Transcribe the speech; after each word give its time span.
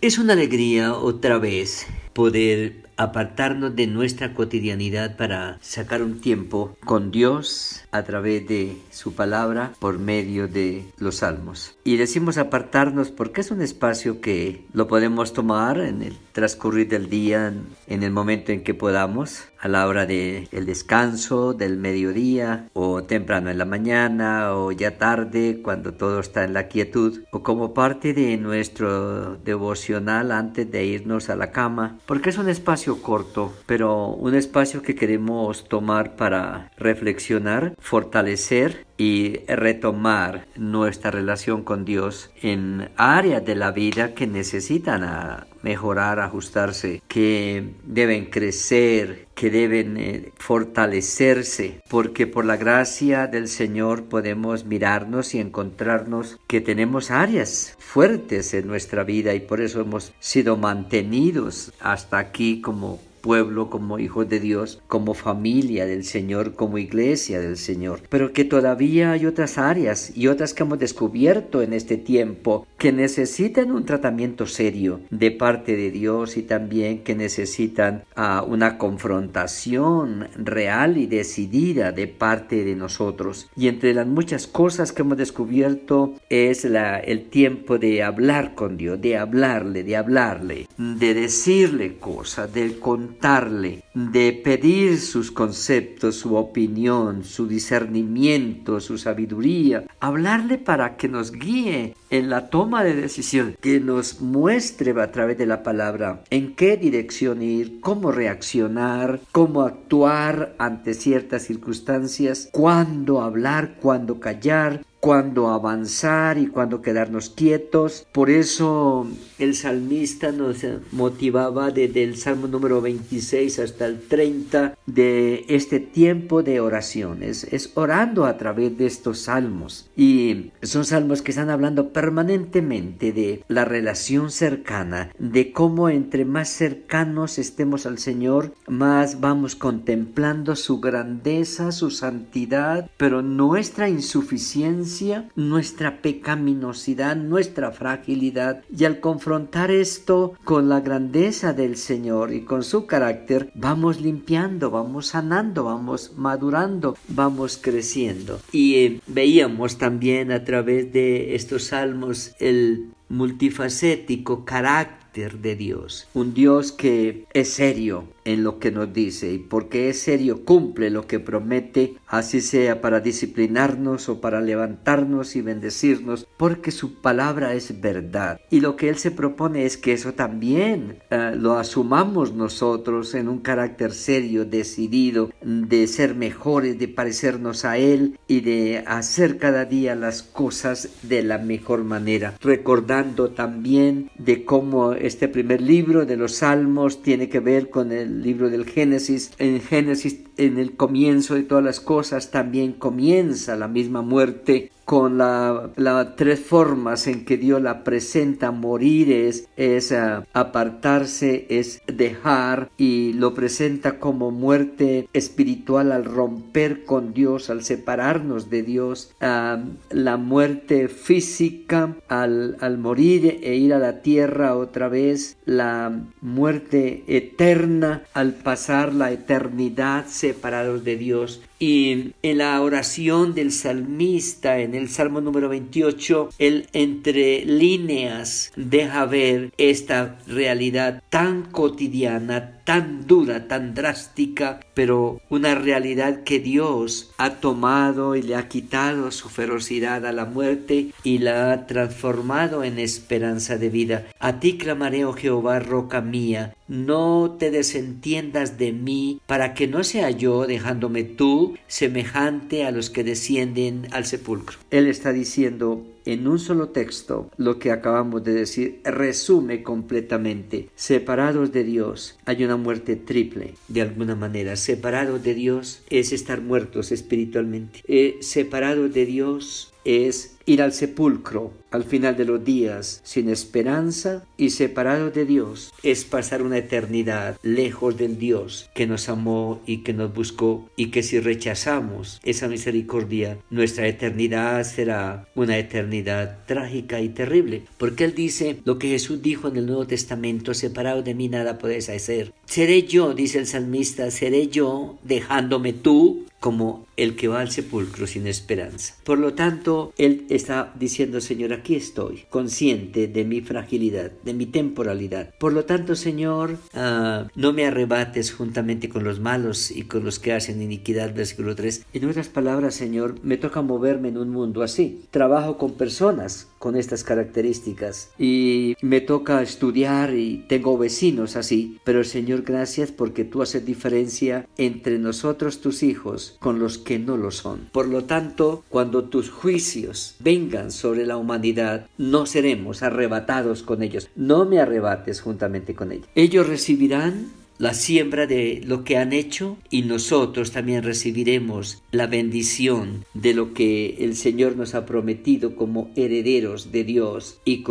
Es 0.00 0.16
una 0.16 0.34
alegría 0.34 0.94
otra 0.94 1.38
vez 1.38 1.88
poder 2.12 2.88
apartarnos 2.98 3.76
de 3.76 3.86
nuestra 3.86 4.34
cotidianidad 4.34 5.16
para 5.16 5.58
sacar 5.62 6.02
un 6.02 6.20
tiempo 6.20 6.76
con 6.84 7.10
Dios 7.12 7.84
a 7.92 8.02
través 8.02 8.46
de 8.48 8.76
su 8.90 9.14
palabra 9.14 9.72
por 9.78 9.98
medio 10.00 10.48
de 10.48 10.84
los 10.98 11.18
salmos. 11.18 11.76
Y 11.84 11.96
decimos 11.96 12.38
apartarnos 12.38 13.10
porque 13.10 13.40
es 13.40 13.52
un 13.52 13.62
espacio 13.62 14.20
que 14.20 14.66
lo 14.72 14.88
podemos 14.88 15.32
tomar 15.32 15.78
en 15.78 16.02
el 16.02 16.16
transcurrir 16.32 16.88
del 16.88 17.08
día, 17.08 17.54
en 17.86 18.02
el 18.02 18.10
momento 18.10 18.52
en 18.52 18.62
que 18.62 18.74
podamos, 18.74 19.44
a 19.60 19.68
la 19.68 19.86
hora 19.86 20.04
del 20.06 20.48
el 20.52 20.66
descanso, 20.66 21.52
del 21.52 21.76
mediodía, 21.76 22.68
o 22.74 23.04
temprano 23.04 23.50
en 23.50 23.58
la 23.58 23.64
mañana, 23.64 24.54
o 24.54 24.72
ya 24.72 24.98
tarde, 24.98 25.60
cuando 25.62 25.94
todo 25.94 26.20
está 26.20 26.44
en 26.44 26.52
la 26.52 26.68
quietud, 26.68 27.20
o 27.30 27.42
como 27.42 27.74
parte 27.74 28.12
de 28.12 28.36
nuestro 28.36 29.36
devocional 29.36 30.32
antes 30.32 30.70
de 30.70 30.84
irnos 30.84 31.30
a 31.30 31.36
la 31.36 31.50
cama, 31.50 31.97
porque 32.06 32.30
es 32.30 32.38
un 32.38 32.48
espacio 32.48 33.02
corto, 33.02 33.52
pero 33.66 34.08
un 34.08 34.34
espacio 34.34 34.82
que 34.82 34.94
queremos 34.94 35.68
tomar 35.68 36.16
para 36.16 36.70
reflexionar, 36.76 37.74
fortalecer 37.78 38.86
y 38.96 39.38
retomar 39.46 40.46
nuestra 40.56 41.10
relación 41.10 41.62
con 41.62 41.84
Dios 41.84 42.30
en 42.42 42.90
áreas 42.96 43.44
de 43.44 43.54
la 43.54 43.70
vida 43.70 44.14
que 44.14 44.26
necesitan 44.26 45.04
a 45.04 45.46
mejorar, 45.62 46.20
ajustarse, 46.20 47.02
que 47.08 47.74
deben 47.84 48.26
crecer, 48.26 49.26
que 49.34 49.50
deben 49.50 49.96
eh, 49.96 50.32
fortalecerse, 50.36 51.80
porque 51.88 52.26
por 52.26 52.44
la 52.44 52.56
gracia 52.56 53.26
del 53.26 53.48
Señor 53.48 54.04
podemos 54.04 54.64
mirarnos 54.64 55.34
y 55.34 55.40
encontrarnos 55.40 56.38
que 56.46 56.60
tenemos 56.60 57.10
áreas 57.10 57.76
fuertes 57.78 58.54
en 58.54 58.66
nuestra 58.66 59.04
vida 59.04 59.34
y 59.34 59.40
por 59.40 59.60
eso 59.60 59.80
hemos 59.80 60.12
sido 60.18 60.56
mantenidos 60.56 61.72
hasta 61.80 62.18
aquí 62.18 62.60
como 62.60 63.00
pueblo, 63.20 63.70
como 63.70 63.98
hijos 63.98 64.28
de 64.28 64.40
Dios, 64.40 64.80
como 64.86 65.14
familia 65.14 65.86
del 65.86 66.04
Señor, 66.04 66.54
como 66.54 66.78
iglesia 66.78 67.40
del 67.40 67.56
Señor. 67.56 68.00
Pero 68.08 68.32
que 68.32 68.44
todavía 68.44 69.12
hay 69.12 69.26
otras 69.26 69.58
áreas 69.58 70.16
y 70.16 70.28
otras 70.28 70.54
que 70.54 70.62
hemos 70.62 70.78
descubierto 70.78 71.62
en 71.62 71.72
este 71.72 71.96
tiempo 71.96 72.66
que 72.78 72.92
necesitan 72.92 73.72
un 73.72 73.84
tratamiento 73.84 74.46
serio 74.46 75.00
de 75.10 75.30
parte 75.30 75.76
de 75.76 75.90
Dios 75.90 76.36
y 76.36 76.42
también 76.42 77.02
que 77.02 77.14
necesitan 77.14 78.04
uh, 78.16 78.44
una 78.44 78.78
confrontación 78.78 80.28
real 80.36 80.96
y 80.96 81.06
decidida 81.06 81.92
de 81.92 82.06
parte 82.06 82.64
de 82.64 82.76
nosotros. 82.76 83.48
Y 83.56 83.68
entre 83.68 83.94
las 83.94 84.06
muchas 84.06 84.46
cosas 84.46 84.92
que 84.92 85.02
hemos 85.02 85.18
descubierto 85.18 86.14
es 86.28 86.64
la, 86.64 86.98
el 86.98 87.28
tiempo 87.28 87.78
de 87.78 88.02
hablar 88.02 88.54
con 88.54 88.76
Dios, 88.76 89.00
de 89.00 89.16
hablarle, 89.16 89.82
de 89.82 89.96
hablarle, 89.96 90.68
de 90.76 91.14
decirle 91.14 91.96
cosas, 91.96 92.52
del 92.52 92.78
contarle, 93.08 93.84
de 93.94 94.32
pedir 94.32 94.98
sus 95.00 95.32
conceptos, 95.32 96.16
su 96.16 96.36
opinión, 96.36 97.24
su 97.24 97.48
discernimiento, 97.48 98.80
su 98.80 98.98
sabiduría, 98.98 99.84
hablarle 99.98 100.58
para 100.58 100.96
que 100.96 101.08
nos 101.08 101.32
guíe 101.32 101.94
en 102.10 102.28
la 102.28 102.50
toma 102.50 102.84
de 102.84 102.94
decisión, 102.94 103.56
que 103.60 103.80
nos 103.80 104.20
muestre 104.20 104.94
a 105.00 105.10
través 105.10 105.38
de 105.38 105.46
la 105.46 105.62
palabra 105.62 106.22
en 106.30 106.54
qué 106.54 106.76
dirección 106.76 107.42
ir, 107.42 107.80
cómo 107.80 108.12
reaccionar, 108.12 109.20
cómo 109.32 109.62
actuar 109.62 110.54
ante 110.58 110.92
ciertas 110.94 111.42
circunstancias, 111.42 112.48
cuándo 112.52 113.22
hablar, 113.22 113.76
cuándo 113.80 114.20
callar, 114.20 114.82
cuándo 115.00 115.48
avanzar 115.48 116.38
y 116.38 116.48
cuándo 116.48 116.82
quedarnos 116.82 117.30
quietos. 117.30 118.06
Por 118.12 118.30
eso 118.30 119.06
el 119.38 119.54
salmista 119.54 120.32
nos 120.32 120.64
motivaba 120.92 121.70
desde 121.70 122.02
el 122.02 122.16
Salmo 122.16 122.46
número 122.46 122.80
26 122.80 123.58
hasta 123.60 123.86
el 123.86 124.00
30 124.00 124.76
de 124.86 125.44
este 125.48 125.80
tiempo 125.80 126.42
de 126.42 126.60
oraciones. 126.60 127.44
Es 127.44 127.72
orando 127.74 128.24
a 128.24 128.36
través 128.36 128.76
de 128.76 128.86
estos 128.86 129.20
salmos. 129.20 129.90
Y 129.96 130.50
son 130.62 130.84
salmos 130.84 131.22
que 131.22 131.30
están 131.30 131.50
hablando 131.50 131.92
permanentemente 131.92 133.12
de 133.12 133.44
la 133.48 133.64
relación 133.64 134.30
cercana, 134.30 135.10
de 135.18 135.52
cómo 135.52 135.88
entre 135.88 136.24
más 136.24 136.48
cercanos 136.48 137.38
estemos 137.38 137.86
al 137.86 137.98
Señor, 137.98 138.54
más 138.66 139.20
vamos 139.20 139.54
contemplando 139.54 140.56
su 140.56 140.80
grandeza, 140.80 141.72
su 141.72 141.90
santidad, 141.90 142.90
pero 142.96 143.22
nuestra 143.22 143.88
insuficiencia, 143.88 144.87
nuestra 145.36 146.00
pecaminosidad, 146.02 147.16
nuestra 147.16 147.70
fragilidad. 147.70 148.62
Y 148.76 148.84
al 148.84 149.00
confrontar 149.00 149.70
esto 149.70 150.34
con 150.44 150.68
la 150.68 150.80
grandeza 150.80 151.52
del 151.52 151.76
Señor 151.76 152.32
y 152.32 152.42
con 152.42 152.62
su 152.62 152.86
carácter, 152.86 153.50
vamos 153.54 154.00
limpiando, 154.00 154.70
vamos 154.70 155.08
sanando, 155.08 155.64
vamos 155.64 156.12
madurando, 156.16 156.96
vamos 157.08 157.58
creciendo. 157.60 158.40
Y 158.52 158.74
eh, 158.76 159.00
veíamos 159.06 159.78
también 159.78 160.32
a 160.32 160.44
través 160.44 160.92
de 160.92 161.34
estos 161.34 161.64
salmos 161.64 162.32
el 162.38 162.90
multifacético 163.08 164.44
carácter 164.44 165.07
de 165.18 165.56
Dios, 165.56 166.08
un 166.14 166.32
Dios 166.32 166.72
que 166.72 167.26
es 167.32 167.48
serio, 167.50 168.04
en 168.28 168.44
lo 168.44 168.58
que 168.58 168.70
nos 168.70 168.92
dice 168.92 169.32
y 169.32 169.38
porque 169.38 169.88
es 169.88 170.00
serio 170.00 170.44
cumple 170.44 170.90
lo 170.90 171.06
que 171.06 171.18
promete, 171.18 171.94
así 172.06 172.42
sea 172.42 172.82
para 172.82 173.00
disciplinarnos 173.00 174.10
o 174.10 174.20
para 174.20 174.42
levantarnos 174.42 175.34
y 175.34 175.40
bendecirnos, 175.40 176.28
porque 176.36 176.70
su 176.70 177.00
palabra 177.00 177.54
es 177.54 177.80
verdad. 177.80 178.38
Y 178.50 178.60
lo 178.60 178.76
que 178.76 178.90
Él 178.90 178.96
se 178.96 179.12
propone 179.12 179.64
es 179.64 179.78
que 179.78 179.94
eso 179.94 180.12
también 180.12 180.98
uh, 181.10 181.34
lo 181.36 181.54
asumamos 181.54 182.34
nosotros 182.34 183.14
en 183.14 183.28
un 183.28 183.38
carácter 183.38 183.92
serio, 183.92 184.44
decidido, 184.44 185.30
de 185.40 185.86
ser 185.86 186.14
mejores, 186.14 186.78
de 186.78 186.88
parecernos 186.88 187.64
a 187.64 187.78
Él 187.78 188.18
y 188.26 188.42
de 188.42 188.84
hacer 188.86 189.38
cada 189.38 189.64
día 189.64 189.94
las 189.94 190.22
cosas 190.22 190.90
de 191.02 191.22
la 191.22 191.38
mejor 191.38 191.82
manera, 191.82 192.34
recordando 192.42 193.30
también 193.30 194.10
de 194.18 194.44
cómo 194.44 194.92
este 195.08 195.26
primer 195.26 195.60
libro 195.60 196.06
de 196.06 196.16
los 196.16 196.36
Salmos 196.36 197.02
tiene 197.02 197.28
que 197.28 197.40
ver 197.40 197.70
con 197.70 197.90
el 197.90 198.22
libro 198.22 198.50
del 198.50 198.64
Génesis, 198.64 199.32
en 199.38 199.60
Génesis, 199.60 200.20
en 200.36 200.58
el 200.58 200.76
comienzo 200.76 201.34
de 201.34 201.42
todas 201.42 201.64
las 201.64 201.80
cosas, 201.80 202.30
también 202.30 202.72
comienza 202.74 203.56
la 203.56 203.68
misma 203.68 204.02
muerte 204.02 204.70
con 204.88 205.18
las 205.18 205.68
la 205.76 206.16
tres 206.16 206.40
formas 206.40 207.08
en 207.08 207.26
que 207.26 207.36
Dios 207.36 207.60
la 207.60 207.84
presenta, 207.84 208.52
morir 208.52 209.12
es, 209.12 209.46
es 209.58 209.90
uh, 209.90 210.24
apartarse, 210.32 211.44
es 211.50 211.82
dejar 211.86 212.70
y 212.78 213.12
lo 213.12 213.34
presenta 213.34 213.98
como 213.98 214.30
muerte 214.30 215.06
espiritual 215.12 215.92
al 215.92 216.06
romper 216.06 216.86
con 216.86 217.12
Dios, 217.12 217.50
al 217.50 217.64
separarnos 217.64 218.48
de 218.48 218.62
Dios, 218.62 219.12
la 219.20 220.16
muerte 220.16 220.88
física 220.88 221.94
al, 222.08 222.56
al 222.60 222.78
morir 222.78 223.40
e 223.42 223.56
ir 223.56 223.74
a 223.74 223.78
la 223.78 224.00
tierra 224.00 224.56
otra 224.56 224.88
vez, 224.88 225.36
la 225.44 226.00
muerte 226.22 227.04
eterna 227.08 228.04
al 228.14 228.32
pasar 228.32 228.94
la 228.94 229.12
eternidad 229.12 230.06
separados 230.06 230.82
de 230.82 230.96
Dios 230.96 231.42
y 231.58 232.12
en 232.22 232.38
la 232.38 232.60
oración 232.60 233.34
del 233.34 233.52
salmista, 233.52 234.58
en 234.58 234.74
el 234.74 234.88
Salmo 234.88 235.20
número 235.20 235.48
28, 235.48 236.30
él 236.38 236.68
entre 236.72 237.44
líneas 237.44 238.52
deja 238.56 239.04
ver 239.06 239.52
esta 239.58 240.18
realidad 240.26 241.02
tan 241.10 241.42
cotidiana, 241.42 242.57
tan 242.68 243.06
dura, 243.06 243.48
tan 243.48 243.72
drástica, 243.72 244.60
pero 244.74 245.22
una 245.30 245.54
realidad 245.54 246.22
que 246.22 246.38
Dios 246.38 247.14
ha 247.16 247.36
tomado 247.36 248.14
y 248.14 248.20
le 248.20 248.36
ha 248.36 248.48
quitado 248.48 249.10
su 249.10 249.30
ferocidad 249.30 250.04
a 250.04 250.12
la 250.12 250.26
muerte 250.26 250.90
y 251.02 251.16
la 251.16 251.50
ha 251.50 251.66
transformado 251.66 252.64
en 252.64 252.78
esperanza 252.78 253.56
de 253.56 253.70
vida. 253.70 254.06
A 254.18 254.38
ti 254.38 254.58
clamaré, 254.58 255.06
oh 255.06 255.14
Jehová, 255.14 255.60
roca 255.60 256.02
mía, 256.02 256.54
no 256.68 257.36
te 257.38 257.50
desentiendas 257.50 258.58
de 258.58 258.72
mí, 258.72 259.22
para 259.24 259.54
que 259.54 259.66
no 259.66 259.82
sea 259.82 260.10
yo, 260.10 260.46
dejándome 260.46 261.04
tú, 261.04 261.56
semejante 261.68 262.66
a 262.66 262.70
los 262.70 262.90
que 262.90 263.02
descienden 263.02 263.88
al 263.92 264.04
sepulcro. 264.04 264.58
Él 264.70 264.88
está 264.88 265.14
diciendo, 265.14 265.86
en 266.08 266.26
un 266.26 266.38
solo 266.38 266.70
texto 266.70 267.30
lo 267.36 267.58
que 267.58 267.70
acabamos 267.70 268.24
de 268.24 268.32
decir 268.32 268.80
resume 268.84 269.62
completamente. 269.62 270.70
Separados 270.74 271.52
de 271.52 271.64
Dios 271.64 272.18
hay 272.24 272.44
una 272.44 272.56
muerte 272.58 272.96
triple, 272.96 273.54
de 273.68 273.82
alguna 273.82 274.14
manera. 274.14 274.56
Separados 274.56 275.22
de 275.22 275.34
Dios 275.34 275.82
es 275.88 276.12
estar 276.12 276.40
muertos 276.40 276.92
espiritualmente. 276.92 277.80
Eh, 277.88 278.18
separados 278.20 278.92
de 278.92 279.06
Dios 279.06 279.72
es 279.84 280.38
ir 280.48 280.62
al 280.62 280.72
sepulcro 280.72 281.52
al 281.70 281.84
final 281.84 282.16
de 282.16 282.24
los 282.24 282.42
días 282.42 283.00
sin 283.04 283.28
esperanza 283.28 284.24
y 284.38 284.50
separado 284.50 285.10
de 285.10 285.26
Dios. 285.26 285.72
Es 285.82 286.04
pasar 286.04 286.42
una 286.42 286.58
eternidad 286.58 287.36
lejos 287.42 287.96
del 287.98 288.18
Dios 288.18 288.70
que 288.74 288.86
nos 288.86 289.08
amó 289.10 289.60
y 289.66 289.78
que 289.78 289.92
nos 289.92 290.14
buscó 290.14 290.68
y 290.76 290.86
que 290.86 291.02
si 291.02 291.20
rechazamos 291.20 292.20
esa 292.24 292.48
misericordia 292.48 293.38
nuestra 293.50 293.86
eternidad 293.86 294.64
será 294.64 295.28
una 295.34 295.58
eternidad 295.58 296.38
trágica 296.46 297.00
y 297.02 297.10
terrible. 297.10 297.64
Porque 297.76 298.04
él 298.04 298.14
dice 298.14 298.60
lo 298.64 298.78
que 298.78 298.88
Jesús 298.88 299.20
dijo 299.20 299.48
en 299.48 299.56
el 299.56 299.66
Nuevo 299.66 299.86
Testamento 299.86 300.54
separado 300.54 301.02
de 301.02 301.14
mí 301.14 301.28
nada 301.28 301.58
puedes 301.58 301.90
hacer. 301.90 302.32
Seré 302.46 302.84
yo 302.84 303.12
dice 303.12 303.38
el 303.38 303.46
salmista 303.46 304.10
seré 304.10 304.48
yo 304.48 304.98
dejándome 305.04 305.74
tú 305.74 306.24
como 306.40 306.86
el 306.96 307.16
que 307.16 307.28
va 307.28 307.40
al 307.40 307.50
sepulcro 307.50 308.06
sin 308.06 308.26
esperanza. 308.26 308.94
Por 309.04 309.18
lo 309.18 309.34
tanto, 309.34 309.92
él 309.98 310.26
está 310.28 310.72
diciendo, 310.78 311.20
Señor, 311.20 311.52
aquí 311.52 311.74
estoy, 311.74 312.24
consciente 312.30 313.08
de 313.08 313.24
mi 313.24 313.40
fragilidad, 313.40 314.12
de 314.24 314.34
mi 314.34 314.46
temporalidad. 314.46 315.34
Por 315.38 315.52
lo 315.52 315.64
tanto, 315.64 315.96
Señor, 315.96 316.58
ah, 316.74 317.28
no 317.34 317.52
me 317.52 317.66
arrebates 317.66 318.32
juntamente 318.32 318.88
con 318.88 319.04
los 319.04 319.20
malos 319.20 319.70
y 319.70 319.82
con 319.82 320.04
los 320.04 320.18
que 320.18 320.32
hacen 320.32 320.62
iniquidad, 320.62 321.14
versículo 321.14 321.54
3. 321.54 321.86
En 321.92 322.08
otras 322.08 322.28
palabras, 322.28 322.74
Señor, 322.74 323.16
me 323.22 323.36
toca 323.36 323.62
moverme 323.62 324.08
en 324.08 324.18
un 324.18 324.30
mundo 324.30 324.62
así. 324.62 325.04
Trabajo 325.10 325.58
con 325.58 325.72
personas 325.72 326.48
con 326.58 326.76
estas 326.76 327.04
características 327.04 328.10
y 328.18 328.76
me 328.80 329.00
toca 329.00 329.42
estudiar 329.42 330.14
y 330.14 330.44
tengo 330.48 330.76
vecinos 330.78 331.36
así, 331.36 331.78
pero 331.84 332.04
Señor, 332.04 332.42
gracias 332.42 332.92
porque 332.92 333.24
tú 333.24 333.42
haces 333.42 333.64
diferencia 333.64 334.46
entre 334.56 334.98
nosotros, 334.98 335.60
tus 335.60 335.82
hijos, 335.82 336.36
con 336.40 336.58
los 336.58 336.78
que 336.78 336.98
no 336.98 337.16
lo 337.16 337.30
son. 337.30 337.68
Por 337.72 337.88
lo 337.88 338.04
tanto, 338.04 338.64
cuando 338.68 339.04
tus 339.04 339.30
juicios 339.30 340.16
vengan 340.20 340.70
sobre 340.70 341.06
la 341.06 341.16
humanidad, 341.16 341.86
no 341.96 342.26
seremos 342.26 342.82
arrebatados 342.82 343.62
con 343.62 343.82
ellos. 343.82 344.08
No 344.16 344.44
me 344.44 344.60
arrebates 344.60 345.20
juntamente 345.20 345.74
con 345.74 345.92
ellos. 345.92 346.08
Ellos 346.14 346.46
recibirán 346.46 347.28
la 347.58 347.74
siembra 347.74 348.26
de 348.26 348.62
lo 348.64 348.84
que 348.84 348.96
han 348.96 349.12
hecho 349.12 349.58
y 349.70 349.82
nosotros 349.82 350.52
también 350.52 350.82
recibiremos 350.82 351.82
la 351.90 352.06
bendición 352.06 353.04
de 353.14 353.34
lo 353.34 353.52
que 353.52 353.96
el 353.98 354.16
Señor 354.16 354.56
nos 354.56 354.74
ha 354.74 354.86
prometido 354.86 355.56
como 355.56 355.90
herederos 355.96 356.72
de 356.72 356.84
Dios 356.84 357.40
y 357.44 357.64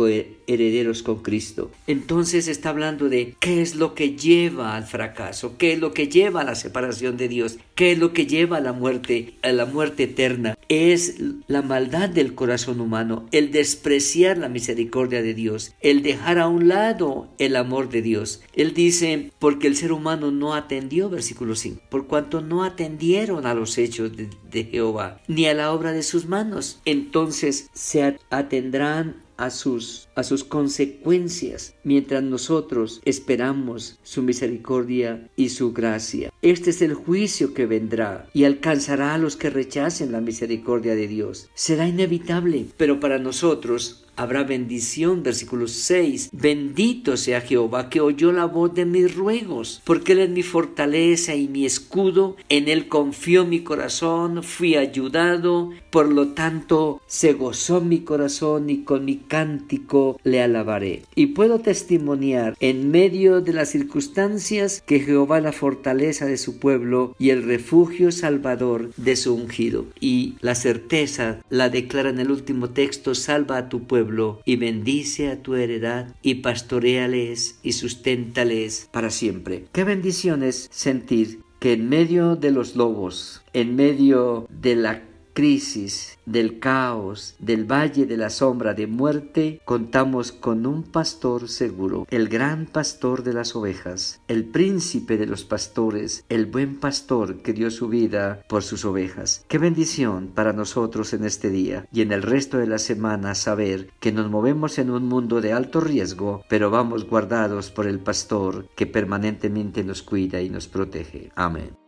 herederos 0.46 1.02
con 1.02 1.22
Cristo. 1.22 1.70
Entonces 1.86 2.48
está 2.48 2.70
hablando 2.70 3.08
de 3.08 3.34
qué 3.40 3.62
es 3.62 3.74
lo 3.74 3.94
que 3.94 4.16
lleva 4.16 4.76
al 4.76 4.84
fracaso, 4.84 5.56
qué 5.58 5.72
es 5.72 5.78
lo 5.78 5.92
que 5.92 6.08
lleva 6.08 6.42
a 6.42 6.44
la 6.44 6.54
separación 6.54 7.16
de 7.16 7.28
Dios, 7.28 7.58
qué 7.74 7.92
es 7.92 7.98
lo 7.98 8.12
que 8.12 8.26
lleva 8.26 8.58
a 8.58 8.60
la 8.60 8.72
muerte, 8.72 9.34
a 9.42 9.52
la 9.52 9.66
muerte 9.66 10.04
eterna. 10.04 10.56
Es 10.68 11.16
la 11.46 11.62
maldad 11.62 12.08
del 12.08 12.34
corazón 12.34 12.80
humano, 12.80 13.26
el 13.32 13.50
despreciar 13.50 14.38
la 14.38 14.48
misericordia 14.48 15.22
de 15.22 15.34
Dios, 15.34 15.74
el 15.80 16.02
dejar 16.02 16.38
a 16.38 16.48
un 16.48 16.68
lado 16.68 17.28
el 17.38 17.56
amor 17.56 17.88
de 17.88 18.02
Dios. 18.02 18.42
Él 18.54 18.74
dice, 18.74 19.30
porque 19.38 19.66
el 19.66 19.76
ser 19.78 19.92
humano 19.92 20.30
no 20.30 20.54
atendió, 20.54 21.08
versículo 21.08 21.54
5, 21.54 21.82
por 21.88 22.06
cuanto 22.06 22.40
no 22.40 22.64
atendieron 22.64 23.46
a 23.46 23.54
los 23.54 23.78
hechos 23.78 24.12
de, 24.16 24.64
Jehová, 24.64 25.20
ni 25.28 25.46
a 25.46 25.54
la 25.54 25.72
obra 25.72 25.92
de 25.92 26.02
sus 26.02 26.26
manos, 26.26 26.80
entonces 26.84 27.70
se 27.72 28.18
atendrán 28.30 29.22
a 29.38 29.50
sus, 29.50 30.08
a 30.16 30.24
sus 30.24 30.42
consecuencias 30.42 31.74
mientras 31.84 32.22
nosotros 32.24 33.00
esperamos 33.04 33.98
su 34.02 34.22
misericordia 34.22 35.30
y 35.36 35.50
su 35.50 35.72
gracia. 35.72 36.32
Este 36.42 36.70
es 36.70 36.82
el 36.82 36.94
juicio 36.94 37.54
que 37.54 37.66
vendrá 37.66 38.28
y 38.34 38.44
alcanzará 38.44 39.14
a 39.14 39.18
los 39.18 39.36
que 39.36 39.48
rechacen 39.48 40.10
la 40.10 40.20
misericordia 40.20 40.96
de 40.96 41.06
Dios. 41.06 41.48
Será 41.54 41.86
inevitable, 41.86 42.66
pero 42.76 42.98
para 42.98 43.18
nosotros 43.18 44.04
habrá 44.18 44.42
bendición. 44.42 45.22
Versículo 45.22 45.68
6. 45.68 46.30
Bendito 46.32 47.16
sea 47.16 47.40
Jehová 47.40 47.88
que 47.88 48.00
oyó 48.00 48.32
la 48.32 48.44
voz 48.44 48.74
de 48.74 48.84
mis 48.84 49.14
ruegos, 49.14 49.80
porque 49.84 50.12
Él 50.12 50.18
es 50.18 50.30
mi 50.30 50.42
fortaleza 50.42 51.34
y 51.34 51.48
mi 51.48 51.64
escudo. 51.64 52.36
En 52.48 52.68
Él 52.68 52.88
confió 52.88 53.46
mi 53.46 53.60
corazón, 53.60 54.42
fui 54.42 54.74
ayudado. 54.76 55.70
Por 55.90 56.12
lo 56.12 56.28
tanto, 56.28 57.00
se 57.06 57.32
gozó 57.32 57.80
mi 57.80 58.00
corazón 58.00 58.68
y 58.68 58.82
con 58.82 59.04
mi 59.04 59.16
cántico 59.16 60.20
le 60.24 60.42
alabaré. 60.42 61.02
Y 61.14 61.28
puedo 61.28 61.60
testimoniar 61.60 62.56
en 62.60 62.90
medio 62.90 63.40
de 63.40 63.52
las 63.52 63.70
circunstancias 63.70 64.82
que 64.84 65.00
Jehová 65.00 65.40
la 65.40 65.52
fortaleza 65.52 66.26
de 66.26 66.36
su 66.36 66.58
pueblo 66.58 67.14
y 67.18 67.30
el 67.30 67.44
refugio 67.44 68.10
salvador 68.10 68.90
de 68.96 69.16
su 69.16 69.34
ungido. 69.34 69.86
Y 70.00 70.34
la 70.40 70.54
certeza 70.54 71.40
la 71.48 71.68
declara 71.68 72.10
en 72.10 72.18
el 72.18 72.30
último 72.30 72.70
texto, 72.70 73.14
salva 73.14 73.56
a 73.56 73.68
tu 73.68 73.84
y 74.44 74.56
bendice 74.56 75.30
a 75.30 75.42
tu 75.42 75.54
heredad 75.54 76.14
y 76.22 76.36
pastoreales 76.36 77.58
y 77.62 77.72
susténtales 77.72 78.88
para 78.92 79.10
siempre. 79.10 79.66
Qué 79.72 79.84
bendiciones 79.84 80.68
sentir 80.70 81.40
que 81.58 81.72
en 81.72 81.88
medio 81.88 82.36
de 82.36 82.50
los 82.50 82.76
lobos, 82.76 83.42
en 83.52 83.74
medio 83.74 84.46
de 84.48 84.76
la 84.76 85.07
crisis, 85.38 86.18
del 86.26 86.58
caos, 86.58 87.36
del 87.38 87.64
valle 87.64 88.06
de 88.06 88.16
la 88.16 88.28
sombra 88.28 88.74
de 88.74 88.88
muerte, 88.88 89.60
contamos 89.64 90.32
con 90.32 90.66
un 90.66 90.82
pastor 90.82 91.48
seguro, 91.48 92.08
el 92.10 92.28
gran 92.28 92.66
pastor 92.66 93.22
de 93.22 93.34
las 93.34 93.54
ovejas, 93.54 94.20
el 94.26 94.46
príncipe 94.46 95.16
de 95.16 95.26
los 95.26 95.44
pastores, 95.44 96.24
el 96.28 96.46
buen 96.46 96.80
pastor 96.80 97.36
que 97.36 97.52
dio 97.52 97.70
su 97.70 97.86
vida 97.86 98.42
por 98.48 98.64
sus 98.64 98.84
ovejas. 98.84 99.44
Qué 99.46 99.58
bendición 99.58 100.32
para 100.34 100.52
nosotros 100.52 101.12
en 101.12 101.22
este 101.22 101.50
día 101.50 101.86
y 101.92 102.00
en 102.00 102.10
el 102.10 102.22
resto 102.22 102.58
de 102.58 102.66
la 102.66 102.78
semana 102.78 103.36
saber 103.36 103.90
que 104.00 104.10
nos 104.10 104.28
movemos 104.28 104.80
en 104.80 104.90
un 104.90 105.06
mundo 105.06 105.40
de 105.40 105.52
alto 105.52 105.80
riesgo, 105.80 106.42
pero 106.48 106.68
vamos 106.70 107.08
guardados 107.08 107.70
por 107.70 107.86
el 107.86 108.00
pastor 108.00 108.66
que 108.74 108.88
permanentemente 108.88 109.84
nos 109.84 110.02
cuida 110.02 110.40
y 110.40 110.50
nos 110.50 110.66
protege. 110.66 111.30
Amén. 111.36 111.87